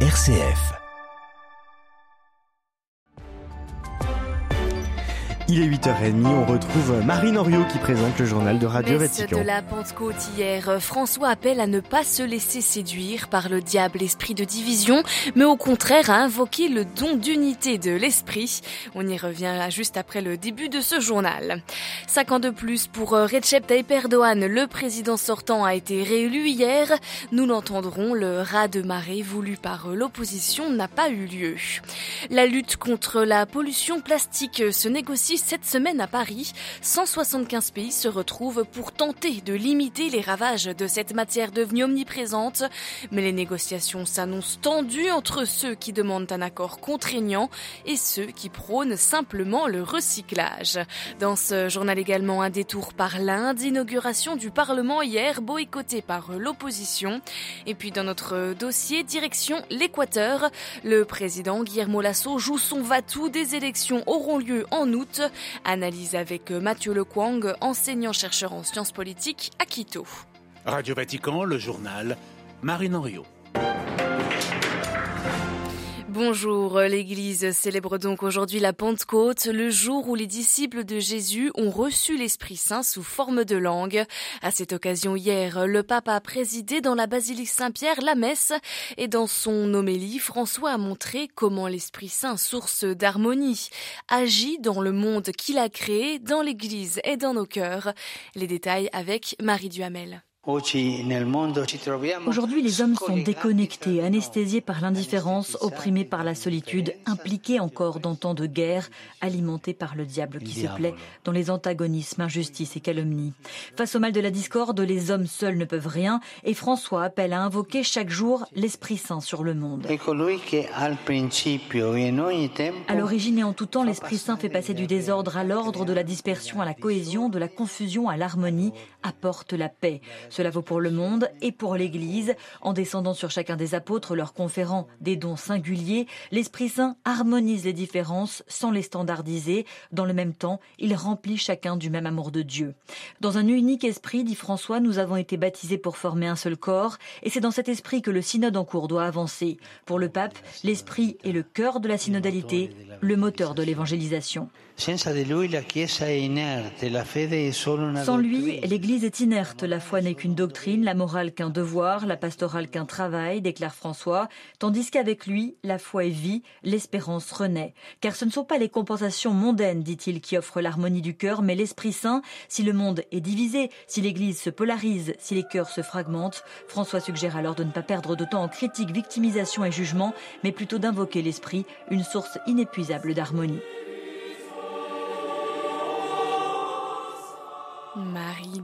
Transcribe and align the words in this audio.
RCF. 0.00 0.85
Il 5.48 5.62
est 5.62 5.68
8h30, 5.68 6.26
on 6.26 6.44
retrouve 6.44 7.04
Marine 7.04 7.36
Oriot 7.36 7.62
qui 7.70 7.78
présente 7.78 8.18
le 8.18 8.24
journal 8.24 8.58
de 8.58 8.66
Radio 8.66 8.98
Vatican. 8.98 9.38
de 9.38 9.42
la 9.42 9.62
Pentecôte 9.62 10.16
hier, 10.36 10.82
François 10.82 11.28
appelle 11.28 11.60
à 11.60 11.68
ne 11.68 11.78
pas 11.78 12.02
se 12.02 12.24
laisser 12.24 12.60
séduire 12.60 13.28
par 13.28 13.48
le 13.48 13.60
diable 13.60 14.02
esprit 14.02 14.34
de 14.34 14.42
division, 14.42 15.04
mais 15.36 15.44
au 15.44 15.56
contraire 15.56 16.10
à 16.10 16.16
invoquer 16.16 16.68
le 16.68 16.84
don 16.84 17.14
d'unité 17.14 17.78
de 17.78 17.92
l'esprit. 17.92 18.60
On 18.96 19.06
y 19.06 19.16
revient 19.16 19.54
juste 19.70 19.96
après 19.96 20.20
le 20.20 20.36
début 20.36 20.68
de 20.68 20.80
ce 20.80 20.98
journal. 20.98 21.62
Cinq 22.08 22.32
ans 22.32 22.40
de 22.40 22.50
plus 22.50 22.88
pour 22.88 23.10
Recep 23.10 23.68
Tayyip 23.68 23.88
Erdogan, 23.92 24.44
le 24.44 24.66
président 24.66 25.16
sortant 25.16 25.64
a 25.64 25.76
été 25.76 26.02
réélu 26.02 26.48
hier. 26.48 26.88
Nous 27.30 27.46
l'entendrons, 27.46 28.14
le 28.14 28.40
raz 28.40 28.66
de 28.66 28.82
marée 28.82 29.22
voulu 29.22 29.56
par 29.56 29.90
l'opposition 29.94 30.70
n'a 30.70 30.88
pas 30.88 31.08
eu 31.08 31.26
lieu. 31.26 31.54
La 32.30 32.46
lutte 32.46 32.76
contre 32.76 33.22
la 33.22 33.46
pollution 33.46 34.00
plastique 34.00 34.64
se 34.72 34.88
négocie 34.88 35.35
cette 35.38 35.64
semaine 35.64 36.00
à 36.00 36.06
Paris. 36.06 36.52
175 36.82 37.70
pays 37.70 37.92
se 37.92 38.08
retrouvent 38.08 38.64
pour 38.64 38.92
tenter 38.92 39.40
de 39.40 39.52
limiter 39.52 40.10
les 40.10 40.20
ravages 40.20 40.64
de 40.64 40.86
cette 40.86 41.14
matière 41.14 41.52
devenue 41.52 41.84
omniprésente. 41.84 42.62
Mais 43.10 43.22
les 43.22 43.32
négociations 43.32 44.06
s'annoncent 44.06 44.58
tendues 44.60 45.10
entre 45.10 45.44
ceux 45.44 45.74
qui 45.74 45.92
demandent 45.92 46.30
un 46.30 46.42
accord 46.42 46.80
contraignant 46.80 47.50
et 47.84 47.96
ceux 47.96 48.26
qui 48.26 48.48
prônent 48.48 48.96
simplement 48.96 49.66
le 49.66 49.82
recyclage. 49.82 50.78
Dans 51.20 51.36
ce 51.36 51.68
journal 51.68 51.98
également 51.98 52.42
un 52.42 52.50
détour 52.50 52.94
par 52.94 53.18
l'Inde, 53.18 53.60
inauguration 53.60 54.36
du 54.36 54.50
Parlement 54.50 55.02
hier 55.02 55.42
boycottée 55.42 56.02
par 56.02 56.32
l'opposition. 56.32 57.20
Et 57.66 57.74
puis 57.74 57.90
dans 57.90 58.04
notre 58.04 58.54
dossier, 58.54 59.02
direction 59.02 59.62
l'Équateur. 59.70 60.50
Le 60.84 61.04
président 61.04 61.62
Guillermo 61.62 62.00
Lasso 62.00 62.38
joue 62.38 62.58
son 62.58 62.82
va-tout. 62.82 63.28
Des 63.28 63.54
élections 63.54 64.02
auront 64.06 64.38
lieu 64.38 64.66
en 64.70 64.92
août. 64.92 65.20
Analyse 65.64 66.14
avec 66.14 66.50
Mathieu 66.50 66.92
Lequang, 66.94 67.40
enseignant-chercheur 67.60 68.52
en 68.52 68.62
sciences 68.62 68.92
politiques 68.92 69.50
à 69.58 69.66
Quito. 69.66 70.06
Radio 70.64 70.94
Vatican, 70.94 71.44
le 71.44 71.58
journal, 71.58 72.16
Marine 72.62 72.96
Henriot. 72.96 73.26
Bonjour, 76.18 76.80
l'Église 76.80 77.50
célèbre 77.50 77.98
donc 77.98 78.22
aujourd'hui 78.22 78.58
la 78.58 78.72
Pentecôte, 78.72 79.44
le 79.44 79.68
jour 79.68 80.08
où 80.08 80.14
les 80.14 80.26
disciples 80.26 80.82
de 80.82 80.98
Jésus 80.98 81.50
ont 81.56 81.68
reçu 81.68 82.16
l'Esprit 82.16 82.56
Saint 82.56 82.82
sous 82.82 83.02
forme 83.02 83.44
de 83.44 83.54
langue. 83.54 84.02
À 84.40 84.50
cette 84.50 84.72
occasion 84.72 85.14
hier, 85.14 85.66
le 85.66 85.82
pape 85.82 86.08
a 86.08 86.18
présidé 86.22 86.80
dans 86.80 86.94
la 86.94 87.06
basilique 87.06 87.50
Saint-Pierre 87.50 88.00
la 88.00 88.14
messe 88.14 88.54
et 88.96 89.08
dans 89.08 89.26
son 89.26 89.74
homélie, 89.74 90.18
François 90.18 90.70
a 90.70 90.78
montré 90.78 91.28
comment 91.34 91.68
l'Esprit 91.68 92.08
Saint, 92.08 92.38
source 92.38 92.84
d'harmonie, 92.84 93.68
agit 94.08 94.58
dans 94.58 94.80
le 94.80 94.92
monde 94.92 95.32
qu'il 95.32 95.58
a 95.58 95.68
créé, 95.68 96.18
dans 96.18 96.40
l'Église 96.40 96.98
et 97.04 97.18
dans 97.18 97.34
nos 97.34 97.44
cœurs. 97.44 97.92
Les 98.34 98.46
détails 98.46 98.88
avec 98.94 99.36
Marie 99.42 99.68
Duhamel. 99.68 100.25
Aujourd'hui, 102.26 102.62
les 102.62 102.80
hommes 102.80 102.94
sont 102.94 103.16
déconnectés, 103.16 104.00
anesthésiés 104.00 104.60
par 104.60 104.80
l'indifférence, 104.80 105.58
opprimés 105.60 106.04
par 106.04 106.22
la 106.22 106.36
solitude, 106.36 106.94
impliqués 107.04 107.58
encore 107.58 107.98
dans 107.98 108.14
tant 108.14 108.34
de 108.34 108.46
guerres, 108.46 108.88
alimentés 109.20 109.74
par 109.74 109.96
le 109.96 110.06
diable 110.06 110.38
qui 110.38 110.60
se 110.60 110.68
plaît 110.68 110.94
dans 111.24 111.32
les 111.32 111.50
antagonismes, 111.50 112.22
injustices 112.22 112.76
et 112.76 112.80
calomnies. 112.80 113.32
Face 113.76 113.96
au 113.96 113.98
mal 113.98 114.12
de 114.12 114.20
la 114.20 114.30
discorde, 114.30 114.78
les 114.80 115.10
hommes 115.10 115.26
seuls 115.26 115.58
ne 115.58 115.64
peuvent 115.64 115.88
rien 115.88 116.20
et 116.44 116.54
François 116.54 117.02
appelle 117.02 117.32
à 117.32 117.42
invoquer 117.42 117.82
chaque 117.82 118.10
jour 118.10 118.46
l'Esprit 118.54 118.98
Saint 118.98 119.20
sur 119.20 119.42
le 119.42 119.54
monde. 119.54 119.86
À 122.88 122.94
l'origine 122.94 123.38
et 123.38 123.44
en 123.44 123.52
tout 123.52 123.66
temps, 123.66 123.82
l'Esprit 123.82 124.18
Saint 124.18 124.36
fait 124.36 124.48
passer 124.48 124.74
du 124.74 124.86
désordre 124.86 125.36
à 125.36 125.42
l'ordre, 125.42 125.84
de 125.84 125.92
la 125.92 126.04
dispersion 126.04 126.60
à 126.60 126.64
la 126.64 126.74
cohésion, 126.74 127.28
de 127.28 127.38
la 127.38 127.48
confusion 127.48 128.08
à 128.08 128.16
l'harmonie, 128.16 128.72
apporte 129.02 129.52
la 129.52 129.68
paix. 129.68 130.00
Cela 130.36 130.50
vaut 130.50 130.60
pour 130.60 130.82
le 130.82 130.90
monde 130.90 131.30
et 131.40 131.50
pour 131.50 131.76
l'Église. 131.76 132.34
En 132.60 132.74
descendant 132.74 133.14
sur 133.14 133.30
chacun 133.30 133.56
des 133.56 133.74
apôtres, 133.74 134.14
leur 134.14 134.34
conférant 134.34 134.86
des 135.00 135.16
dons 135.16 135.34
singuliers, 135.34 136.06
l'Esprit 136.30 136.68
Saint 136.68 136.96
harmonise 137.06 137.64
les 137.64 137.72
différences 137.72 138.42
sans 138.46 138.70
les 138.70 138.82
standardiser. 138.82 139.64
Dans 139.92 140.04
le 140.04 140.12
même 140.12 140.34
temps, 140.34 140.60
il 140.78 140.94
remplit 140.94 141.38
chacun 141.38 141.78
du 141.78 141.88
même 141.88 142.04
amour 142.04 142.30
de 142.32 142.42
Dieu. 142.42 142.74
Dans 143.22 143.38
un 143.38 143.48
unique 143.48 143.82
esprit, 143.82 144.24
dit 144.24 144.34
François, 144.34 144.78
nous 144.78 144.98
avons 144.98 145.16
été 145.16 145.38
baptisés 145.38 145.78
pour 145.78 145.96
former 145.96 146.26
un 146.26 146.36
seul 146.36 146.58
corps, 146.58 146.98
et 147.22 147.30
c'est 147.30 147.40
dans 147.40 147.50
cet 147.50 147.70
esprit 147.70 148.02
que 148.02 148.10
le 148.10 148.20
synode 148.20 148.58
en 148.58 148.66
cours 148.66 148.88
doit 148.88 149.06
avancer. 149.06 149.56
Pour 149.86 149.98
le 149.98 150.10
pape, 150.10 150.38
l'esprit 150.64 151.16
est 151.24 151.32
le 151.32 151.44
cœur 151.44 151.80
de 151.80 151.88
la 151.88 151.96
synodalité, 151.96 152.76
le 153.00 153.16
moteur 153.16 153.54
de 153.54 153.62
l'évangélisation. 153.62 154.50
Sans 158.04 158.18
lui, 158.18 158.60
l'Église 158.60 159.04
est 159.04 159.20
inerte. 159.20 159.62
La 159.62 159.80
foi 159.80 160.02
n'est 160.02 160.14
qu'une 160.14 160.34
doctrine, 160.34 160.84
la 160.84 160.92
morale 160.92 161.32
qu'un 161.32 161.48
devoir, 161.48 162.04
la 162.04 162.18
pastorale 162.18 162.68
qu'un 162.68 162.84
travail, 162.84 163.40
déclare 163.40 163.74
François, 163.74 164.28
tandis 164.58 164.90
qu'avec 164.90 165.26
lui, 165.26 165.56
la 165.64 165.78
foi 165.78 166.04
est 166.04 166.10
vie, 166.10 166.42
l'espérance 166.62 167.32
renaît. 167.32 167.72
Car 168.02 168.14
ce 168.14 168.26
ne 168.26 168.30
sont 168.30 168.44
pas 168.44 168.58
les 168.58 168.68
compensations 168.68 169.32
mondaines, 169.32 169.82
dit-il, 169.82 170.20
qui 170.20 170.36
offrent 170.36 170.60
l'harmonie 170.60 171.00
du 171.00 171.16
cœur, 171.16 171.40
mais 171.40 171.54
l'Esprit 171.54 171.94
Saint. 171.94 172.20
Si 172.48 172.62
le 172.62 172.74
monde 172.74 173.02
est 173.12 173.20
divisé, 173.20 173.70
si 173.86 174.02
l'Église 174.02 174.38
se 174.38 174.50
polarise, 174.50 175.14
si 175.18 175.34
les 175.34 175.44
cœurs 175.44 175.70
se 175.70 175.80
fragmentent, 175.80 176.44
François 176.68 177.00
suggère 177.00 177.38
alors 177.38 177.54
de 177.54 177.64
ne 177.64 177.72
pas 177.72 177.82
perdre 177.82 178.14
de 178.14 178.26
temps 178.26 178.42
en 178.42 178.48
critique, 178.48 178.90
victimisation 178.90 179.64
et 179.64 179.72
jugement, 179.72 180.12
mais 180.44 180.52
plutôt 180.52 180.78
d'invoquer 180.78 181.22
l'Esprit, 181.22 181.64
une 181.90 182.04
source 182.04 182.38
inépuisable 182.46 183.14
d'harmonie. 183.14 183.60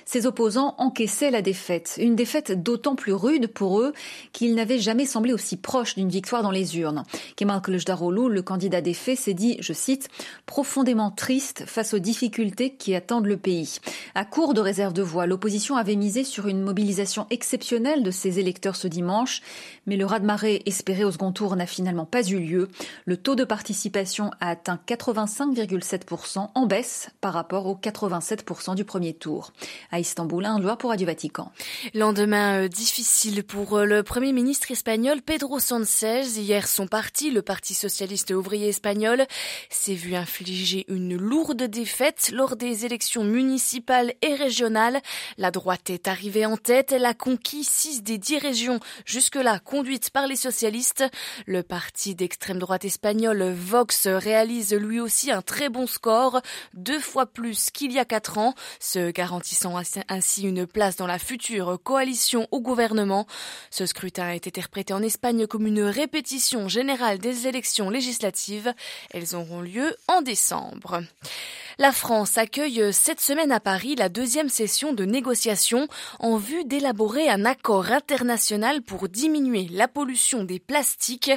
Ses 0.06 0.26
opposants 0.26 0.76
encaissaient 0.78 1.32
la 1.32 1.42
défaite. 1.42 1.96
Une 2.00 2.16
défaite 2.16 2.52
d'autant 2.52 2.96
plus 2.96 3.14
rude 3.14 3.48
pour 3.48 3.80
eux 3.80 3.94
qu'ils 4.34 4.56
n'avaient 4.56 4.80
jamais 4.80 5.06
semblé 5.06 5.34
aussi 5.34 5.58
proches 5.58 5.96
d'une 5.96 6.10
victoire 6.10 6.44
dans 6.44 6.52
les 6.52 6.78
urnes. 6.78 7.04
Kemal 7.36 7.62
Kılıçdaroğlu, 7.62 8.30
le 8.30 8.42
candidat 8.42 8.82
des 8.82 8.94
faits, 8.94 9.20
s'est 9.20 9.34
dit, 9.34 9.58
je 9.60 9.74
cite, 9.74 10.10
profondément 10.46 11.12
triste 11.12 11.64
face 11.66 11.94
aux 11.94 12.00
difficultés 12.00 12.76
qui 12.76 12.96
attendent 12.96 13.26
le 13.26 13.38
pays. 13.38 13.80
À 14.16 14.26
court 14.26 14.54
de 14.54 14.62
réserve 14.62 14.94
de 14.94 15.02
voix, 15.02 15.26
l'opposition 15.26 15.76
avait 15.76 15.96
misé 15.96 16.24
sur 16.24 16.48
une 16.48 16.62
mobilisation 16.62 17.28
exceptionnelle 17.30 18.04
de 18.04 18.12
ses 18.12 18.40
électeurs 18.40 18.76
ce 18.76 18.88
dimanche, 18.88 19.42
mais 19.86 19.98
le 19.98 20.06
raz-de-marée 20.06 20.62
espéré 20.66 21.04
au 21.04 21.12
second 21.12 21.32
tour 21.32 21.56
n'a 21.56 21.66
finalement 21.66 22.06
pas 22.06 22.24
eu 22.24 22.40
lieu. 22.40 22.68
Le 23.06 23.18
taux 23.18 23.36
de 23.36 23.44
participation 23.44 24.32
a 24.40 24.50
atteint 24.50 24.80
85,7% 24.88 26.50
en 26.54 26.66
baisse 26.66 27.10
par 27.22 27.34
rapport 27.34 27.68
aux 27.68 27.76
87% 27.76 28.76
du 28.76 28.86
premier 28.86 29.14
tour. 29.14 29.31
À 29.92 30.00
Istanbul, 30.00 30.46
un 30.46 30.60
loi 30.60 30.78
pour 30.78 30.90
Radio 30.90 31.08
Vatican. 31.08 31.52
Lendemain 31.94 32.64
euh, 32.64 32.68
difficile 32.68 33.44
pour 33.44 33.78
euh, 33.78 33.86
le 33.86 34.04
Premier 34.04 34.34
ministre 34.34 34.72
espagnol 34.72 35.22
Pedro 35.22 35.60
Sánchez. 35.60 36.24
Hier, 36.38 36.68
son 36.68 36.88
parti, 36.88 37.32
le 37.32 37.42
Parti 37.42 37.74
socialiste 37.74 38.32
ouvrier 38.32 38.70
espagnol, 38.70 39.26
s'est 39.70 39.94
vu 39.94 40.16
infliger 40.16 40.86
une 40.88 41.16
lourde 41.16 41.64
défaite 41.64 42.32
lors 42.34 42.56
des 42.56 42.86
élections 42.86 43.24
municipales 43.24 44.14
et 44.22 44.36
régionales. 44.36 45.02
La 45.38 45.52
droite 45.52 45.90
est 45.90 46.08
arrivée 46.08 46.46
en 46.46 46.58
tête. 46.58 46.92
Elle 46.92 47.06
a 47.06 47.14
conquis 47.14 47.64
six 47.64 48.04
des 48.04 48.18
dix 48.18 48.38
régions 48.38 48.80
jusque-là 49.06 49.60
conduites 49.60 50.10
par 50.10 50.28
les 50.28 50.36
socialistes. 50.36 51.06
Le 51.46 51.64
parti 51.64 52.16
d'extrême 52.16 52.60
droite 52.60 52.86
espagnol 52.86 53.54
Vox 53.54 54.08
réalise 54.08 54.74
lui 54.74 55.00
aussi 55.00 55.32
un 55.32 55.42
très 55.42 55.70
bon 55.70 55.88
score, 55.88 56.42
deux 56.74 57.00
fois 57.00 57.26
plus 57.26 57.70
qu'il 57.70 57.92
y 57.92 58.00
a 58.00 58.06
quatre 58.06 58.38
ans, 58.38 58.56
se 58.80 59.12
garantissant 59.22 59.76
ainsi 60.10 60.42
une 60.42 60.66
place 60.66 60.96
dans 60.96 61.06
la 61.06 61.20
future 61.20 61.78
coalition 61.84 62.48
au 62.50 62.60
gouvernement. 62.60 63.28
Ce 63.70 63.86
scrutin 63.86 64.32
été 64.32 64.50
interprété 64.50 64.96
en 64.96 65.04
Espagne 65.04 65.46
comme 65.46 65.68
une 65.68 65.84
répétition 65.84 66.68
générale 66.68 67.20
des 67.20 67.46
élections 67.46 67.92
législatives. 67.92 68.74
Elles 69.12 69.36
auront 69.36 69.62
lieu 69.62 69.96
en 70.08 70.24
décembre. 70.24 71.04
La 71.78 71.92
France 71.92 72.38
accueille 72.38 72.94
cette 72.94 73.22
semaine 73.22 73.52
à 73.52 73.60
Paris 73.60 73.96
la 73.96 74.10
deuxième 74.10 74.50
session 74.50 74.94
de 74.94 75.06
négociation 75.06 75.88
en 76.20 76.38
vue 76.38 76.66
d'élaborer 76.66 77.30
un 77.30 77.46
accord 77.46 77.92
international 77.92 78.82
pour 78.82 79.08
diminuer 79.08 79.68
la 79.72 79.88
pollution 79.88 80.44
des 80.44 80.60
plastiques. 80.60 81.32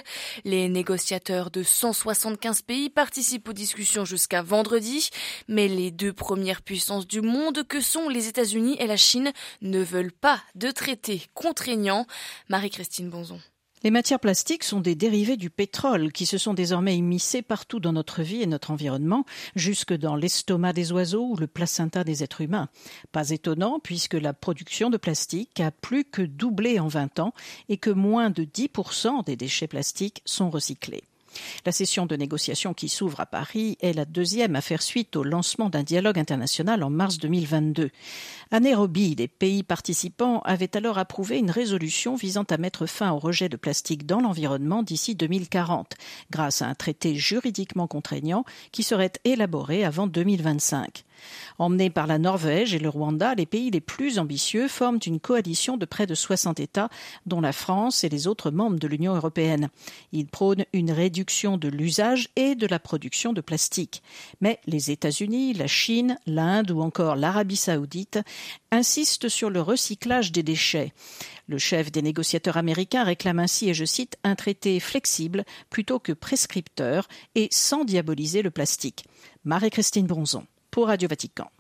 Les 0.44 0.69
négociateurs 0.69 1.50
de 1.50 1.62
175 1.62 2.62
pays 2.62 2.90
participent 2.90 3.48
aux 3.48 3.54
discussions 3.54 4.04
jusqu'à 4.04 4.42
vendredi, 4.42 5.10
mais 5.48 5.69
les 5.69 5.90
deux 5.90 6.12
premières 6.12 6.62
puissances 6.62 7.06
du 7.06 7.20
monde 7.20 7.66
que 7.74 7.80
sont 7.80 8.08
les 8.08 8.28
États-Unis 8.28 8.76
et 8.78 8.86
la 8.86 8.96
Chine 8.96 9.32
ne 9.60 9.80
veulent 9.80 10.12
pas 10.12 10.40
de 10.54 10.70
traité 10.70 11.22
contraignant. 11.34 12.06
Marie-Christine 12.48 13.10
Bonzon. 13.10 13.40
Les 13.82 13.90
matières 13.90 14.20
plastiques 14.20 14.62
sont 14.62 14.78
des 14.78 14.94
dérivés 14.94 15.36
du 15.36 15.50
pétrole 15.50 16.12
qui 16.12 16.24
se 16.24 16.38
sont 16.38 16.54
désormais 16.54 16.96
immiscés 16.96 17.42
partout 17.42 17.80
dans 17.80 17.92
notre 17.92 18.22
vie 18.22 18.42
et 18.42 18.46
notre 18.46 18.70
environnement, 18.70 19.24
jusque 19.56 19.92
dans 19.92 20.14
l'estomac 20.14 20.72
des 20.72 20.92
oiseaux 20.92 21.26
ou 21.30 21.36
le 21.36 21.48
placenta 21.48 22.04
des 22.04 22.22
êtres 22.22 22.42
humains. 22.42 22.68
Pas 23.10 23.30
étonnant 23.30 23.80
puisque 23.80 24.14
la 24.14 24.34
production 24.34 24.88
de 24.88 24.96
plastique 24.96 25.58
a 25.58 25.72
plus 25.72 26.04
que 26.04 26.22
doublé 26.22 26.78
en 26.78 26.86
20 26.86 27.18
ans 27.18 27.34
et 27.68 27.76
que 27.76 27.90
moins 27.90 28.30
de 28.30 28.44
10% 28.44 29.24
des 29.24 29.34
déchets 29.34 29.66
plastiques 29.66 30.22
sont 30.24 30.48
recyclés. 30.48 31.02
La 31.66 31.72
session 31.72 32.06
de 32.06 32.16
négociation 32.16 32.75
qui 32.75 32.88
s'ouvre 32.88 33.20
à 33.20 33.26
Paris 33.26 33.76
est 33.81 33.92
la 33.92 34.04
deuxième 34.04 34.56
à 34.56 34.60
faire 34.60 34.82
suite 34.82 35.16
au 35.16 35.22
lancement 35.22 35.70
d'un 35.70 35.82
dialogue 35.82 36.19
international 36.19 36.82
en 36.82 36.90
mars 36.90 37.19
2022. 37.19 37.90
À 38.50 38.61
Nairobi, 38.61 39.14
les 39.14 39.29
pays 39.29 39.62
participants 39.62 40.41
avaient 40.44 40.76
alors 40.76 40.99
approuvé 40.99 41.38
une 41.38 41.50
résolution 41.50 42.14
visant 42.14 42.44
à 42.44 42.58
mettre 42.58 42.87
fin 42.87 43.12
au 43.12 43.19
rejet 43.19 43.49
de 43.49 43.56
plastique 43.56 44.06
dans 44.06 44.20
l'environnement 44.20 44.82
d'ici 44.82 45.14
2040, 45.14 45.94
grâce 46.31 46.62
à 46.62 46.67
un 46.67 46.75
traité 46.75 47.14
juridiquement 47.14 47.87
contraignant 47.87 48.44
qui 48.70 48.82
serait 48.82 49.12
élaboré 49.25 49.85
avant 49.85 50.06
2025. 50.06 51.05
Emmenés 51.58 51.91
par 51.91 52.06
la 52.06 52.19
Norvège 52.19 52.75
et 52.75 52.79
le 52.79 52.88
Rwanda, 52.88 53.35
les 53.35 53.46
pays 53.46 53.70
les 53.70 53.81
plus 53.81 54.19
ambitieux 54.19 54.69
forment 54.69 54.99
une 55.06 55.20
coalition 55.20 55.76
de 55.76 55.85
près 55.85 56.06
de 56.06 56.14
60 56.14 56.61
États, 56.61 56.88
dont 57.26 57.41
la 57.41 57.52
France 57.52 58.05
et 58.05 58.08
les 58.08 58.26
autres 58.26 58.50
membres 58.50 58.79
de 58.79 58.88
l'Union 58.88 59.14
européenne. 59.14 59.69
Ils 60.12 60.26
prônent 60.26 60.64
une 60.73 60.91
réduction 60.91 61.56
de 61.56 61.69
l'usage 61.69 62.29
et 62.37 62.55
de 62.55 62.67
la 62.67 62.79
production 62.79 63.32
de 63.32 63.41
plastique. 63.41 64.02
Mais 64.41 64.58
les 64.67 64.91
États-Unis, 64.91 65.55
la 65.55 65.67
Chine, 65.67 66.19
l'Inde 66.26 66.70
ou 66.70 66.81
encore 66.81 67.17
l'Arabie 67.17 67.56
saoudite 67.56 68.19
insistent 68.70 69.28
sur 69.28 69.50
le 69.50 69.60
recyclage 69.60 70.32
des 70.32 70.42
déchets. 70.42 70.92
Le 71.46 71.58
chef 71.58 71.92
des 71.92 72.02
négociateurs 72.02 72.56
américains 72.56 73.04
réclame 73.04 73.38
ainsi, 73.38 73.69
et 73.69 73.75
je 73.75 73.84
cite, 73.84 74.16
un 74.25 74.34
traité 74.34 74.81
flexible 74.81 75.44
plutôt 75.70 75.98
que 75.98 76.12
prescripteur 76.12 77.08
et 77.34 77.48
sans 77.50 77.84
diaboliser 77.84 78.42
le 78.42 78.50
plastique. 78.50 79.04
Marie-Christine 79.44 80.06
Bronzon 80.06 80.46
pour 80.70 80.86
Radio 80.86 81.08
Vatican. 81.08 81.50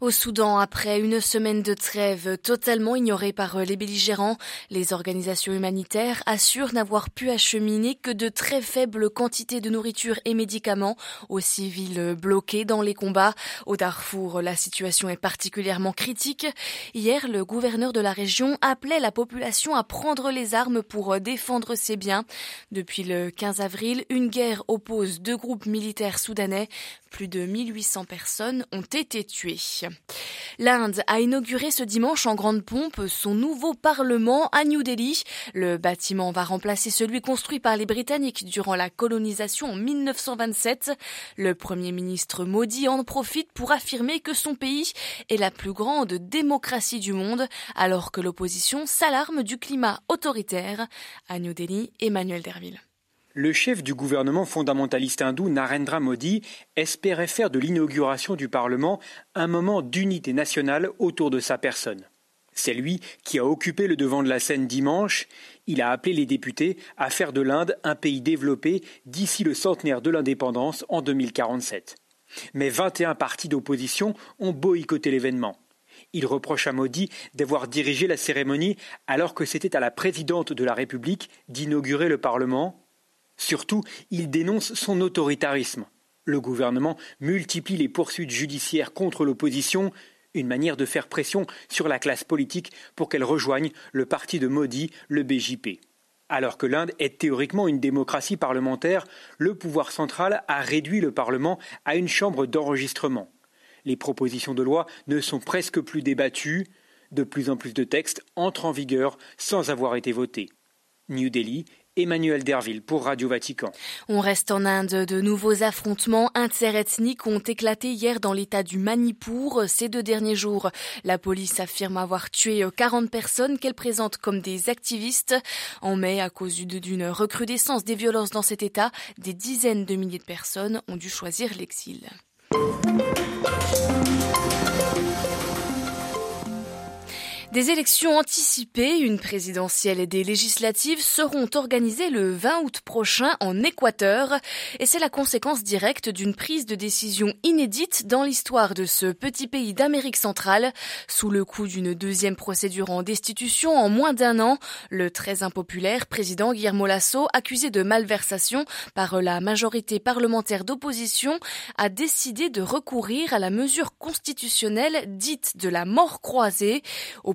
Au 0.00 0.10
Soudan, 0.10 0.58
après 0.58 1.00
une 1.00 1.20
semaine 1.20 1.62
de 1.62 1.74
trêve 1.74 2.38
totalement 2.38 2.96
ignorée 2.96 3.32
par 3.32 3.58
les 3.58 3.76
belligérants, 3.76 4.36
les 4.70 4.92
organisations 4.92 5.52
humanitaires 5.52 6.22
assurent 6.26 6.72
n'avoir 6.72 7.10
pu 7.10 7.30
acheminer 7.30 7.94
que 7.94 8.10
de 8.10 8.28
très 8.28 8.62
faibles 8.62 9.10
quantités 9.10 9.60
de 9.60 9.70
nourriture 9.70 10.18
et 10.24 10.34
médicaments 10.34 10.96
aux 11.28 11.40
civils 11.40 12.16
bloqués 12.20 12.64
dans 12.64 12.82
les 12.82 12.94
combats. 12.94 13.34
Au 13.66 13.76
Darfour, 13.76 14.42
la 14.42 14.56
situation 14.56 15.08
est 15.08 15.16
particulièrement 15.16 15.92
critique. 15.92 16.46
Hier, 16.94 17.28
le 17.28 17.44
gouverneur 17.44 17.92
de 17.92 18.00
la 18.00 18.12
région 18.12 18.56
appelait 18.60 19.00
la 19.00 19.12
population 19.12 19.74
à 19.74 19.84
prendre 19.84 20.30
les 20.30 20.54
armes 20.54 20.82
pour 20.82 21.20
défendre 21.20 21.74
ses 21.74 21.96
biens. 21.96 22.24
Depuis 22.70 23.04
le 23.04 23.30
15 23.30 23.60
avril, 23.60 24.04
une 24.08 24.28
guerre 24.28 24.62
oppose 24.68 25.20
deux 25.20 25.36
groupes 25.36 25.66
militaires 25.66 26.18
soudanais. 26.18 26.68
Plus 27.10 27.28
de 27.28 27.44
1800 27.44 28.04
personnes 28.04 28.66
ont 28.72 28.80
été 28.80 29.24
tuées. 29.24 29.51
L'Inde 30.58 31.02
a 31.06 31.20
inauguré 31.20 31.70
ce 31.70 31.82
dimanche 31.82 32.26
en 32.26 32.34
grande 32.34 32.62
pompe 32.62 33.02
son 33.08 33.34
nouveau 33.34 33.74
parlement 33.74 34.48
à 34.48 34.64
New 34.64 34.82
Delhi. 34.82 35.22
Le 35.54 35.78
bâtiment 35.78 36.32
va 36.32 36.44
remplacer 36.44 36.90
celui 36.90 37.20
construit 37.20 37.60
par 37.60 37.76
les 37.76 37.86
Britanniques 37.86 38.44
durant 38.44 38.74
la 38.74 38.90
colonisation 38.90 39.72
en 39.72 39.76
1927. 39.76 40.92
Le 41.36 41.54
Premier 41.54 41.92
ministre 41.92 42.44
Modi 42.44 42.88
en 42.88 43.04
profite 43.04 43.52
pour 43.52 43.72
affirmer 43.72 44.20
que 44.20 44.34
son 44.34 44.54
pays 44.54 44.92
est 45.28 45.36
la 45.36 45.50
plus 45.50 45.72
grande 45.72 46.12
démocratie 46.12 47.00
du 47.00 47.12
monde, 47.12 47.46
alors 47.74 48.12
que 48.12 48.20
l'opposition 48.20 48.86
s'alarme 48.86 49.42
du 49.42 49.58
climat 49.58 50.00
autoritaire. 50.08 50.86
À 51.28 51.38
New 51.38 51.54
Delhi, 51.54 51.92
Emmanuel 52.00 52.42
Derville. 52.42 52.80
Le 53.34 53.54
chef 53.54 53.82
du 53.82 53.94
gouvernement 53.94 54.44
fondamentaliste 54.44 55.22
hindou 55.22 55.48
Narendra 55.48 56.00
Modi 56.00 56.42
espérait 56.76 57.26
faire 57.26 57.48
de 57.48 57.58
l'inauguration 57.58 58.36
du 58.36 58.50
Parlement 58.50 59.00
un 59.34 59.46
moment 59.46 59.80
d'unité 59.80 60.34
nationale 60.34 60.90
autour 60.98 61.30
de 61.30 61.40
sa 61.40 61.56
personne. 61.56 62.04
C'est 62.52 62.74
lui 62.74 63.00
qui 63.24 63.38
a 63.38 63.46
occupé 63.46 63.86
le 63.86 63.96
devant 63.96 64.22
de 64.22 64.28
la 64.28 64.38
scène 64.38 64.66
dimanche. 64.66 65.28
Il 65.66 65.80
a 65.80 65.90
appelé 65.90 66.12
les 66.12 66.26
députés 66.26 66.76
à 66.98 67.08
faire 67.08 67.32
de 67.32 67.40
l'Inde 67.40 67.78
un 67.84 67.94
pays 67.94 68.20
développé 68.20 68.82
d'ici 69.06 69.44
le 69.44 69.54
centenaire 69.54 70.02
de 70.02 70.10
l'indépendance 70.10 70.84
en 70.90 71.00
2047. 71.00 71.96
Mais 72.52 72.68
21 72.68 73.14
partis 73.14 73.48
d'opposition 73.48 74.12
ont 74.40 74.52
boycotté 74.52 75.10
l'événement. 75.10 75.56
Il 76.12 76.26
reproche 76.26 76.66
à 76.66 76.72
Modi 76.72 77.08
d'avoir 77.34 77.66
dirigé 77.66 78.06
la 78.06 78.18
cérémonie 78.18 78.76
alors 79.06 79.32
que 79.32 79.46
c'était 79.46 79.74
à 79.74 79.80
la 79.80 79.90
présidente 79.90 80.52
de 80.52 80.64
la 80.64 80.74
République 80.74 81.30
d'inaugurer 81.48 82.10
le 82.10 82.18
Parlement 82.18 82.81
Surtout, 83.42 83.82
il 84.12 84.30
dénonce 84.30 84.74
son 84.74 85.00
autoritarisme. 85.00 85.86
Le 86.24 86.40
gouvernement 86.40 86.96
multiplie 87.18 87.76
les 87.76 87.88
poursuites 87.88 88.30
judiciaires 88.30 88.92
contre 88.92 89.24
l'opposition, 89.24 89.90
une 90.32 90.46
manière 90.46 90.76
de 90.76 90.86
faire 90.86 91.08
pression 91.08 91.44
sur 91.68 91.88
la 91.88 91.98
classe 91.98 92.22
politique 92.22 92.70
pour 92.94 93.08
qu'elle 93.08 93.24
rejoigne 93.24 93.72
le 93.90 94.06
parti 94.06 94.38
de 94.38 94.46
Modi, 94.46 94.92
le 95.08 95.24
BJP. 95.24 95.80
Alors 96.28 96.56
que 96.56 96.66
l'Inde 96.66 96.92
est 97.00 97.18
théoriquement 97.18 97.66
une 97.66 97.80
démocratie 97.80 98.36
parlementaire, 98.36 99.08
le 99.38 99.56
pouvoir 99.56 99.90
central 99.90 100.44
a 100.46 100.60
réduit 100.60 101.00
le 101.00 101.10
Parlement 101.10 101.58
à 101.84 101.96
une 101.96 102.06
chambre 102.06 102.46
d'enregistrement. 102.46 103.28
Les 103.84 103.96
propositions 103.96 104.54
de 104.54 104.62
loi 104.62 104.86
ne 105.08 105.20
sont 105.20 105.40
presque 105.40 105.80
plus 105.80 106.02
débattues, 106.02 106.68
de 107.10 107.24
plus 107.24 107.50
en 107.50 107.56
plus 107.56 107.74
de 107.74 107.82
textes 107.82 108.22
entrent 108.36 108.66
en 108.66 108.70
vigueur 108.70 109.18
sans 109.36 109.70
avoir 109.70 109.96
été 109.96 110.12
votés. 110.12 110.48
New 111.08 111.28
Delhi 111.28 111.64
Emmanuel 111.96 112.42
Derville 112.42 112.80
pour 112.80 113.04
Radio 113.04 113.28
Vatican. 113.28 113.70
On 114.08 114.20
reste 114.20 114.50
en 114.50 114.64
Inde. 114.64 115.04
De 115.04 115.20
nouveaux 115.20 115.62
affrontements 115.62 116.30
interethniques 116.34 117.26
ont 117.26 117.38
éclaté 117.38 117.92
hier 117.92 118.18
dans 118.18 118.32
l'état 118.32 118.62
du 118.62 118.78
Manipur. 118.78 119.64
Ces 119.68 119.90
deux 119.90 120.02
derniers 120.02 120.34
jours, 120.34 120.70
la 121.04 121.18
police 121.18 121.60
affirme 121.60 121.98
avoir 121.98 122.30
tué 122.30 122.64
40 122.74 123.10
personnes 123.10 123.58
qu'elle 123.58 123.74
présente 123.74 124.16
comme 124.16 124.40
des 124.40 124.70
activistes. 124.70 125.34
En 125.82 125.96
mai, 125.96 126.22
à 126.22 126.30
cause 126.30 126.56
d'une 126.56 127.08
recrudescence 127.08 127.84
des 127.84 127.94
violences 127.94 128.30
dans 128.30 128.42
cet 128.42 128.62
état, 128.62 128.90
des 129.18 129.34
dizaines 129.34 129.84
de 129.84 129.94
milliers 129.94 130.18
de 130.18 130.24
personnes 130.24 130.80
ont 130.88 130.96
dû 130.96 131.10
choisir 131.10 131.50
l'exil. 131.58 132.08
Des 137.52 137.68
élections 137.68 138.16
anticipées, 138.16 138.96
une 139.00 139.18
présidentielle 139.18 140.00
et 140.00 140.06
des 140.06 140.24
législatives 140.24 141.02
seront 141.02 141.50
organisées 141.54 142.08
le 142.08 142.32
20 142.32 142.62
août 142.62 142.80
prochain 142.82 143.36
en 143.40 143.62
Équateur 143.62 144.38
et 144.80 144.86
c'est 144.86 144.98
la 144.98 145.10
conséquence 145.10 145.62
directe 145.62 146.08
d'une 146.08 146.34
prise 146.34 146.64
de 146.64 146.74
décision 146.74 147.34
inédite 147.42 148.06
dans 148.06 148.22
l'histoire 148.22 148.72
de 148.72 148.86
ce 148.86 149.12
petit 149.12 149.48
pays 149.48 149.74
d'Amérique 149.74 150.16
centrale. 150.16 150.72
Sous 151.08 151.28
le 151.28 151.44
coup 151.44 151.66
d'une 151.66 151.92
deuxième 151.92 152.36
procédure 152.36 152.88
en 152.88 153.02
destitution 153.02 153.76
en 153.76 153.90
moins 153.90 154.14
d'un 154.14 154.40
an, 154.40 154.56
le 154.88 155.10
très 155.10 155.42
impopulaire 155.42 156.06
président 156.06 156.54
Guillermo 156.54 156.86
Lasso, 156.86 157.28
accusé 157.34 157.68
de 157.68 157.82
malversation 157.82 158.64
par 158.94 159.20
la 159.20 159.42
majorité 159.42 160.00
parlementaire 160.00 160.64
d'opposition, 160.64 161.38
a 161.76 161.90
décidé 161.90 162.48
de 162.48 162.62
recourir 162.62 163.34
à 163.34 163.38
la 163.38 163.50
mesure 163.50 163.98
constitutionnelle 163.98 165.04
dite 165.18 165.58
de 165.58 165.68
la 165.68 165.84
mort 165.84 166.22
croisée. 166.22 166.82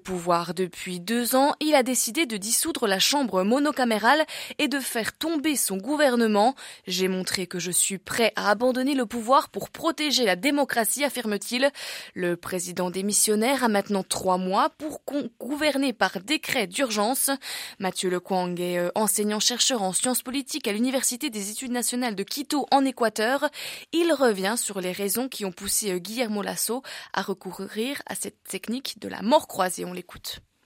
Pouvoir 0.07 0.53
depuis 0.53 1.01
deux 1.01 1.35
ans, 1.35 1.53
il 1.59 1.75
a 1.75 1.83
décidé 1.83 2.25
de 2.25 2.37
dissoudre 2.37 2.87
la 2.87 2.97
Chambre 2.97 3.43
monocamérale 3.43 4.25
et 4.57 4.69
de 4.69 4.79
faire 4.79 5.11
tomber 5.11 5.57
son 5.57 5.75
gouvernement. 5.75 6.55
J'ai 6.87 7.09
montré 7.09 7.45
que 7.45 7.59
je 7.59 7.71
suis 7.71 7.97
prêt 7.97 8.31
à 8.37 8.49
abandonner 8.49 8.95
le 8.95 9.05
pouvoir 9.05 9.49
pour 9.49 9.69
protéger 9.69 10.23
la 10.23 10.37
démocratie, 10.37 11.03
affirme-t-il. 11.03 11.71
Le 12.13 12.37
président 12.37 12.89
démissionnaire 12.89 13.65
a 13.65 13.67
maintenant 13.67 14.01
trois 14.01 14.37
mois 14.37 14.69
pour 14.77 15.01
gouverner 15.41 15.91
par 15.91 16.21
décret 16.21 16.67
d'urgence. 16.67 17.29
Mathieu 17.79 18.09
Lequang 18.09 18.55
est 18.55 18.77
euh, 18.77 18.89
enseignant-chercheur 18.95 19.81
en 19.81 19.91
sciences 19.91 20.21
politiques 20.21 20.69
à 20.69 20.71
l'Université 20.71 21.29
des 21.29 21.51
études 21.51 21.73
nationales 21.73 22.15
de 22.15 22.23
Quito 22.23 22.65
en 22.71 22.85
Équateur. 22.85 23.49
Il 23.91 24.13
revient 24.13 24.55
sur 24.55 24.79
les 24.79 24.93
raisons 24.93 25.27
qui 25.27 25.43
ont 25.43 25.51
poussé 25.51 25.91
euh, 25.91 25.97
Guillermo 25.97 26.41
Lasso 26.41 26.81
à 27.11 27.21
recourir 27.21 28.01
à 28.05 28.15
cette 28.15 28.41
technique 28.45 28.99
de 29.01 29.09
la 29.09 29.21
mort 29.21 29.49
croisée. 29.49 29.83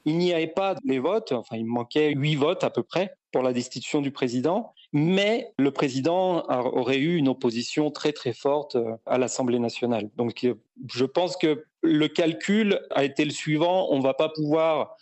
Il 0.05 0.17
n'y 0.17 0.33
avait 0.33 0.47
pas 0.47 0.75
les 0.83 0.99
votes, 0.99 1.31
enfin 1.31 1.57
il 1.57 1.65
manquait 1.65 2.13
huit 2.13 2.35
votes 2.35 2.63
à 2.63 2.69
peu 2.69 2.83
près 2.83 3.13
pour 3.31 3.43
la 3.43 3.53
destitution 3.53 4.01
du 4.01 4.11
président, 4.11 4.73
mais 4.93 5.53
le 5.57 5.71
président 5.71 6.43
aurait 6.49 6.97
eu 6.97 7.15
une 7.15 7.29
opposition 7.29 7.91
très 7.91 8.11
très 8.11 8.33
forte 8.33 8.75
euh, 8.75 8.95
à 9.05 9.17
l'Assemblée 9.17 9.59
nationale. 9.59 10.09
Donc 10.17 10.43
euh, 10.43 10.55
je 10.91 11.05
pense 11.05 11.37
que 11.37 11.65
le 11.81 12.07
calcul 12.07 12.81
a 12.91 13.03
été 13.03 13.23
le 13.23 13.31
suivant, 13.31 13.87
on 13.91 13.99
ne 13.99 14.03
va 14.03 14.13
pas 14.13 14.29
pouvoir 14.29 14.97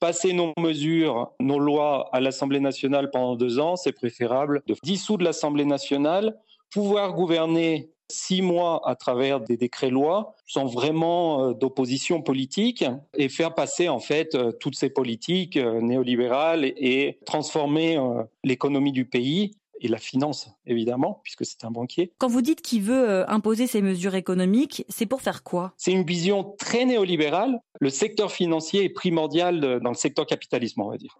passer 0.00 0.32
nos 0.32 0.52
mesures, 0.58 1.32
nos 1.40 1.58
lois 1.58 2.08
à 2.12 2.20
l'Assemblée 2.20 2.60
nationale 2.60 3.10
pendant 3.10 3.36
deux 3.36 3.58
ans, 3.58 3.76
c'est 3.76 3.92
préférable 3.92 4.62
de 4.66 4.74
dissoudre 4.82 5.24
l'Assemblée 5.24 5.64
nationale, 5.64 6.36
pouvoir 6.70 7.14
gouverner 7.14 7.90
six 8.12 8.42
mois 8.42 8.82
à 8.88 8.94
travers 8.94 9.40
des 9.40 9.56
décrets-lois 9.56 10.36
sans 10.46 10.66
vraiment 10.66 11.48
euh, 11.48 11.54
d'opposition 11.54 12.22
politique 12.22 12.84
et 13.16 13.28
faire 13.28 13.54
passer 13.54 13.88
en 13.88 14.00
fait 14.00 14.34
euh, 14.34 14.52
toutes 14.52 14.76
ces 14.76 14.90
politiques 14.90 15.56
euh, 15.56 15.80
néolibérales 15.80 16.64
et 16.64 17.18
transformer 17.24 17.98
l'économie 18.44 18.92
du 18.92 19.04
pays 19.04 19.52
et 19.82 19.88
la 19.88 19.98
finance, 19.98 20.48
évidemment, 20.66 21.20
puisque 21.22 21.44
c'est 21.44 21.64
un 21.64 21.70
banquier. 21.70 22.12
Quand 22.18 22.28
vous 22.28 22.40
dites 22.40 22.62
qu'il 22.62 22.82
veut 22.82 23.28
imposer 23.30 23.66
ces 23.66 23.82
mesures 23.82 24.14
économiques, 24.14 24.84
c'est 24.88 25.06
pour 25.06 25.20
faire 25.20 25.42
quoi? 25.42 25.74
C'est 25.76 25.92
une 25.92 26.04
vision 26.04 26.54
très 26.58 26.84
néolibérale. 26.84 27.58
Le 27.80 27.90
secteur 27.90 28.32
financier 28.32 28.84
est 28.84 28.90
primordial 28.90 29.80
dans 29.82 29.90
le 29.90 29.96
secteur 29.96 30.26
capitalisme, 30.26 30.80
on 30.80 30.88
va 30.90 30.96
dire 30.96 31.16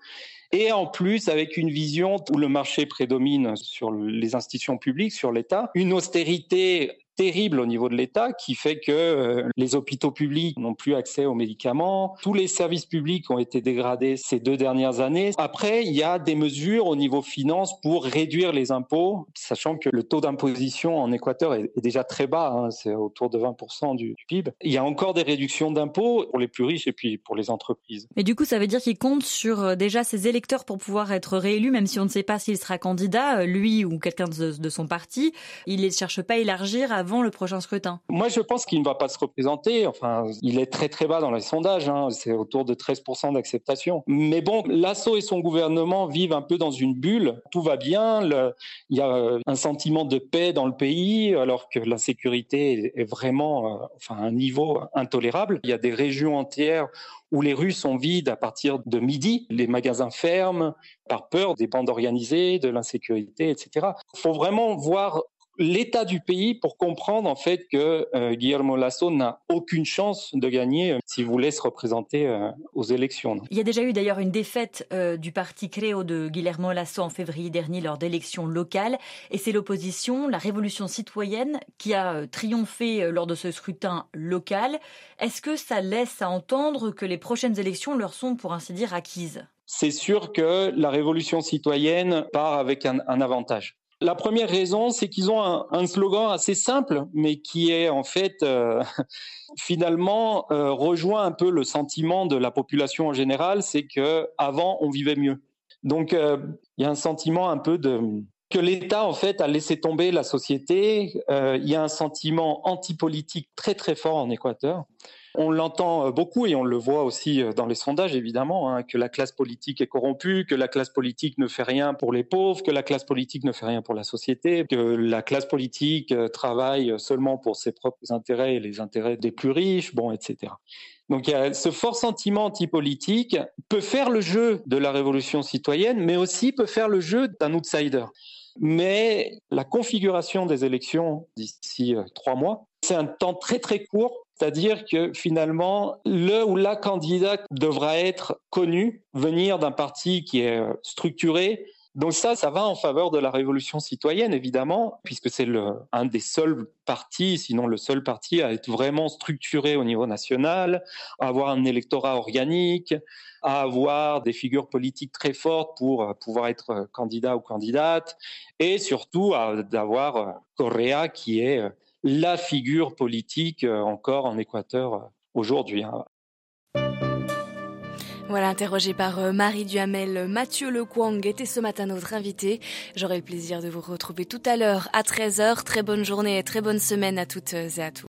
et 0.52 0.70
en 0.70 0.86
plus 0.86 1.28
avec 1.28 1.56
une 1.56 1.70
vision 1.70 2.16
où 2.30 2.36
le 2.36 2.48
marché 2.48 2.86
prédomine 2.86 3.56
sur 3.56 3.90
les 3.90 4.34
institutions 4.34 4.76
publiques, 4.76 5.12
sur 5.12 5.32
l'État, 5.32 5.70
une 5.74 5.92
austérité 5.92 6.92
terrible 7.16 7.60
au 7.60 7.66
niveau 7.66 7.88
de 7.88 7.94
l'État 7.94 8.32
qui 8.32 8.54
fait 8.54 8.78
que 8.78 8.92
euh, 8.92 9.48
les 9.56 9.74
hôpitaux 9.74 10.10
publics 10.10 10.58
n'ont 10.58 10.74
plus 10.74 10.94
accès 10.94 11.24
aux 11.24 11.34
médicaments, 11.34 12.16
tous 12.22 12.34
les 12.34 12.46
services 12.46 12.86
publics 12.86 13.30
ont 13.30 13.38
été 13.38 13.60
dégradés 13.60 14.16
ces 14.16 14.40
deux 14.40 14.56
dernières 14.56 15.00
années. 15.00 15.32
Après, 15.38 15.84
il 15.84 15.92
y 15.92 16.02
a 16.02 16.18
des 16.18 16.34
mesures 16.34 16.86
au 16.86 16.96
niveau 16.96 17.22
finance 17.22 17.80
pour 17.80 18.04
réduire 18.04 18.52
les 18.52 18.72
impôts, 18.72 19.26
sachant 19.34 19.76
que 19.76 19.88
le 19.92 20.02
taux 20.02 20.20
d'imposition 20.20 20.98
en 20.98 21.12
Équateur 21.12 21.54
est, 21.54 21.70
déjà 21.76 22.04
très 22.04 22.26
bas, 22.26 22.52
hein, 22.54 22.70
c'est 22.70 22.94
autour 22.94 23.30
de 23.30 23.38
20% 23.38 23.96
du, 23.96 24.14
PIB. 24.28 24.52
Il 24.62 24.72
y 24.72 24.76
a 24.76 24.84
encore 24.84 25.14
des 25.14 25.22
réductions 25.22 25.70
d'impôts 25.70 26.26
pour 26.30 26.38
les 26.38 26.48
plus 26.48 26.64
riches 26.64 26.86
et 26.86 26.92
puis 26.92 27.18
pour 27.18 27.36
les 27.36 27.50
entreprises. 27.50 28.06
Mais 28.16 28.22
du 28.22 28.34
coup, 28.34 28.44
ça 28.44 28.58
veut 28.58 28.66
dire 28.66 28.80
qu'il 28.80 28.98
compte 28.98 29.22
sur 29.24 29.60
euh, 29.60 29.74
déjà 29.74 30.04
ses 30.04 30.28
électeurs 30.28 30.64
pour 30.64 30.78
pouvoir 30.78 31.12
être 31.12 31.36
réélu, 31.38 31.70
même 31.70 31.86
si 31.86 31.98
on 31.98 32.04
ne 32.04 32.08
sait 32.08 32.22
pas 32.22 32.38
s'il 32.38 32.58
sera 32.58 32.78
candidat, 32.78 33.40
euh, 33.40 33.46
lui 33.46 33.84
ou 33.84 33.98
quelqu'un 33.98 34.26
de, 34.26 34.68
son 34.68 34.86
parti. 34.86 35.32
Il 35.66 35.82
ne 35.82 35.90
cherche 35.90 36.22
pas 36.22 36.34
à 36.34 36.36
élargir 36.38 36.92
avant 37.02 37.20
le 37.20 37.30
prochain 37.30 37.60
scrutin 37.60 38.00
Moi, 38.08 38.28
je 38.28 38.38
pense 38.38 38.64
qu'il 38.64 38.78
ne 38.78 38.84
va 38.84 38.94
pas 38.94 39.08
se 39.08 39.18
représenter. 39.18 39.88
Enfin, 39.88 40.24
il 40.40 40.60
est 40.60 40.70
très 40.70 40.88
très 40.88 41.08
bas 41.08 41.20
dans 41.20 41.32
les 41.32 41.40
sondages. 41.40 41.88
Hein. 41.88 42.10
C'est 42.10 42.30
autour 42.30 42.64
de 42.64 42.74
13% 42.74 43.34
d'acceptation. 43.34 44.04
Mais 44.06 44.40
bon, 44.40 44.62
l'assaut 44.68 45.16
et 45.16 45.20
son 45.20 45.40
gouvernement 45.40 46.06
vivent 46.06 46.32
un 46.32 46.42
peu 46.42 46.58
dans 46.58 46.70
une 46.70 46.94
bulle. 46.94 47.42
Tout 47.50 47.60
va 47.60 47.76
bien. 47.76 48.22
Il 48.88 48.96
y 48.96 49.00
a 49.00 49.08
euh, 49.08 49.40
un 49.46 49.56
sentiment 49.56 50.04
de 50.04 50.18
paix 50.18 50.52
dans 50.52 50.66
le 50.66 50.76
pays, 50.76 51.34
alors 51.34 51.68
que 51.68 51.80
l'insécurité 51.80 52.92
est 52.94 53.10
vraiment, 53.10 53.82
euh, 53.82 53.86
enfin, 53.96 54.22
à 54.22 54.26
un 54.26 54.32
niveau 54.32 54.78
intolérable. 54.94 55.58
Il 55.64 55.70
y 55.70 55.72
a 55.72 55.78
des 55.78 55.92
régions 55.92 56.38
entières 56.38 56.86
où 57.32 57.40
les 57.40 57.54
rues 57.54 57.72
sont 57.72 57.96
vides 57.96 58.28
à 58.28 58.36
partir 58.36 58.78
de 58.84 59.00
midi, 59.00 59.46
les 59.50 59.66
magasins 59.66 60.10
ferment 60.10 60.74
par 61.08 61.28
peur 61.28 61.54
des 61.54 61.66
bandes 61.66 61.88
organisées, 61.88 62.58
de 62.58 62.68
l'insécurité, 62.68 63.48
etc. 63.48 63.88
Il 64.14 64.20
faut 64.20 64.34
vraiment 64.34 64.76
voir 64.76 65.22
l'état 65.58 66.04
du 66.04 66.20
pays 66.20 66.54
pour 66.54 66.76
comprendre 66.76 67.28
en 67.28 67.36
fait 67.36 67.66
que 67.70 68.08
euh, 68.14 68.34
Guillermo 68.34 68.76
Lasso 68.76 69.10
n'a 69.10 69.40
aucune 69.48 69.84
chance 69.84 70.30
de 70.32 70.48
gagner 70.48 70.92
euh, 70.92 70.98
s'il 71.04 71.26
voulait 71.26 71.50
se 71.50 71.60
représenter 71.60 72.26
euh, 72.26 72.50
aux 72.74 72.84
élections. 72.84 73.40
Il 73.50 73.56
y 73.56 73.60
a 73.60 73.64
déjà 73.64 73.82
eu 73.82 73.92
d'ailleurs 73.92 74.18
une 74.18 74.30
défaite 74.30 74.88
du 75.18 75.32
parti 75.32 75.70
Créo 75.70 76.04
de 76.04 76.28
Guillermo 76.28 76.72
Lasso 76.72 77.02
en 77.02 77.08
février 77.08 77.50
dernier 77.50 77.80
lors 77.80 77.98
d'élections 77.98 78.46
locales 78.46 78.98
et 79.30 79.38
c'est 79.38 79.52
l'opposition, 79.52 80.28
la 80.28 80.38
révolution 80.38 80.88
citoyenne 80.88 81.60
qui 81.78 81.94
a 81.94 82.26
triomphé 82.26 83.10
lors 83.10 83.26
de 83.26 83.34
ce 83.34 83.50
scrutin 83.50 84.06
local. 84.12 84.78
Est-ce 85.18 85.40
que 85.40 85.56
ça 85.56 85.80
laisse 85.80 86.22
à 86.22 86.30
entendre 86.30 86.90
que 86.90 87.06
les 87.06 87.18
prochaines 87.18 87.58
élections 87.58 87.96
leur 87.96 88.14
sont 88.14 88.36
pour 88.36 88.52
ainsi 88.52 88.72
dire 88.72 88.94
acquises? 88.94 89.46
C'est 89.66 89.90
sûr 89.90 90.32
que 90.32 90.72
la 90.76 90.90
révolution 90.90 91.40
citoyenne 91.40 92.26
part 92.32 92.54
avec 92.54 92.84
un, 92.86 93.00
un 93.06 93.20
avantage. 93.20 93.76
La 94.02 94.16
première 94.16 94.48
raison, 94.48 94.90
c'est 94.90 95.08
qu'ils 95.08 95.30
ont 95.30 95.40
un, 95.40 95.86
slogan 95.86 96.32
assez 96.32 96.56
simple, 96.56 97.04
mais 97.14 97.36
qui 97.36 97.70
est 97.70 97.88
en 97.88 98.02
fait 98.02 98.42
euh, 98.42 98.82
finalement 99.58 100.46
euh, 100.50 100.72
rejoint 100.72 101.24
un 101.24 101.30
peu 101.30 101.50
le 101.50 101.62
sentiment 101.62 102.26
de 102.26 102.34
la 102.34 102.50
population 102.50 103.08
en 103.08 103.12
général, 103.12 103.62
c'est 103.62 103.86
que 103.86 104.28
avant 104.38 104.78
on 104.80 104.90
vivait 104.90 105.14
mieux. 105.14 105.40
Donc 105.84 106.14
euh, 106.14 106.36
il 106.78 106.82
y 106.82 106.84
a 106.84 106.90
un 106.90 106.96
sentiment 106.96 107.48
un 107.50 107.58
peu 107.58 107.78
de 107.78 108.00
que 108.50 108.58
l'État 108.58 109.06
en 109.06 109.14
fait 109.14 109.40
a 109.40 109.46
laissé 109.46 109.80
tomber 109.80 110.10
la 110.10 110.24
société. 110.24 111.14
il 111.30 111.68
y 111.68 111.74
a 111.74 111.82
un 111.82 111.88
sentiment 111.88 112.66
antipolitique 112.68 113.48
très 113.54 113.74
très 113.74 113.94
fort 113.94 114.16
en 114.16 114.30
Équateur. 114.30 114.84
On 115.34 115.50
l'entend 115.50 116.06
euh, 116.06 116.10
beaucoup 116.10 116.46
et 116.46 116.54
on 116.54 116.64
le 116.64 116.76
voit 116.76 117.04
aussi 117.04 117.42
euh, 117.42 117.52
dans 117.52 117.66
les 117.66 117.74
sondages, 117.74 118.14
évidemment, 118.14 118.70
hein, 118.70 118.82
que 118.82 118.98
la 118.98 119.08
classe 119.08 119.32
politique 119.32 119.80
est 119.80 119.86
corrompue, 119.86 120.44
que 120.46 120.54
la 120.54 120.68
classe 120.68 120.90
politique 120.90 121.38
ne 121.38 121.48
fait 121.48 121.62
rien 121.62 121.94
pour 121.94 122.12
les 122.12 122.22
pauvres, 122.22 122.62
que 122.62 122.70
la 122.70 122.82
classe 122.82 123.04
politique 123.04 123.44
ne 123.44 123.52
fait 123.52 123.64
rien 123.64 123.80
pour 123.80 123.94
la 123.94 124.04
société, 124.04 124.66
que 124.68 124.76
la 124.76 125.22
classe 125.22 125.46
politique 125.46 126.12
euh, 126.12 126.28
travaille 126.28 126.94
seulement 126.98 127.38
pour 127.38 127.56
ses 127.56 127.72
propres 127.72 128.12
intérêts 128.12 128.56
et 128.56 128.60
les 128.60 128.80
intérêts 128.80 129.16
des 129.16 129.32
plus 129.32 129.50
riches, 129.50 129.94
bon, 129.94 130.12
etc. 130.12 130.52
Donc 131.08 131.28
il 131.28 131.30
y 131.30 131.34
a 131.34 131.54
ce 131.54 131.70
fort 131.70 131.96
sentiment 131.96 132.44
antipolitique 132.44 133.38
peut 133.68 133.80
faire 133.80 134.10
le 134.10 134.20
jeu 134.20 134.62
de 134.66 134.76
la 134.76 134.92
révolution 134.92 135.42
citoyenne, 135.42 135.98
mais 135.98 136.16
aussi 136.16 136.52
peut 136.52 136.66
faire 136.66 136.88
le 136.88 137.00
jeu 137.00 137.28
d'un 137.40 137.54
outsider. 137.54 138.04
Mais 138.60 139.38
la 139.50 139.64
configuration 139.64 140.44
des 140.44 140.64
élections 140.64 141.26
d'ici 141.36 141.94
trois 142.14 142.34
mois, 142.34 142.66
c'est 142.82 142.94
un 142.94 143.06
temps 143.06 143.34
très 143.34 143.58
très 143.58 143.84
court 143.84 144.21
c'est-à-dire 144.34 144.84
que 144.84 145.12
finalement, 145.12 146.00
le 146.04 146.44
ou 146.44 146.56
la 146.56 146.76
candidate 146.76 147.44
devra 147.50 147.98
être 147.98 148.40
connu, 148.50 149.04
venir 149.14 149.58
d'un 149.58 149.70
parti 149.70 150.24
qui 150.24 150.40
est 150.40 150.58
euh, 150.58 150.72
structuré. 150.82 151.66
Donc 151.94 152.14
ça, 152.14 152.34
ça 152.36 152.48
va 152.48 152.64
en 152.64 152.74
faveur 152.74 153.10
de 153.10 153.18
la 153.18 153.30
révolution 153.30 153.78
citoyenne, 153.78 154.32
évidemment, 154.32 154.98
puisque 155.04 155.28
c'est 155.28 155.46
un 155.92 156.06
des 156.06 156.20
seuls 156.20 156.66
partis, 156.86 157.36
sinon 157.36 157.66
le 157.66 157.76
seul 157.76 158.02
parti, 158.02 158.40
à 158.40 158.50
être 158.52 158.70
vraiment 158.70 159.10
structuré 159.10 159.76
au 159.76 159.84
niveau 159.84 160.06
national, 160.06 160.82
à 161.20 161.28
avoir 161.28 161.50
un 161.50 161.66
électorat 161.66 162.16
organique, 162.16 162.94
à 163.42 163.60
avoir 163.60 164.22
des 164.22 164.32
figures 164.32 164.70
politiques 164.70 165.12
très 165.12 165.34
fortes 165.34 165.76
pour 165.76 166.02
euh, 166.02 166.14
pouvoir 166.14 166.48
être 166.48 166.70
euh, 166.70 166.86
candidat 166.92 167.36
ou 167.36 167.40
candidate, 167.40 168.16
et 168.58 168.78
surtout 168.78 169.34
d'avoir 169.70 170.40
Correa 170.56 171.08
qui 171.08 171.40
est 171.40 171.62
la 172.02 172.36
figure 172.36 172.94
politique 172.94 173.64
euh, 173.64 173.80
encore 173.80 174.26
en 174.26 174.38
Équateur 174.38 174.94
euh, 174.94 174.98
aujourd'hui. 175.34 175.84
Hein. 175.84 176.04
Voilà, 178.28 178.48
interrogé 178.48 178.94
par 178.94 179.18
euh, 179.18 179.32
Marie 179.32 179.64
Duhamel, 179.64 180.26
Mathieu 180.26 180.70
Lequang 180.70 181.20
était 181.22 181.44
ce 181.44 181.60
matin 181.60 181.86
notre 181.86 182.14
invité. 182.14 182.60
J'aurai 182.96 183.16
le 183.16 183.22
plaisir 183.22 183.60
de 183.60 183.68
vous 183.68 183.80
retrouver 183.80 184.24
tout 184.24 184.42
à 184.46 184.56
l'heure 184.56 184.88
à 184.92 185.02
13h. 185.02 185.62
Très 185.64 185.82
bonne 185.82 186.04
journée 186.04 186.38
et 186.38 186.42
très 186.42 186.60
bonne 186.60 186.78
semaine 186.78 187.18
à 187.18 187.26
toutes 187.26 187.52
et 187.52 187.82
à 187.82 187.90
tous. 187.90 188.00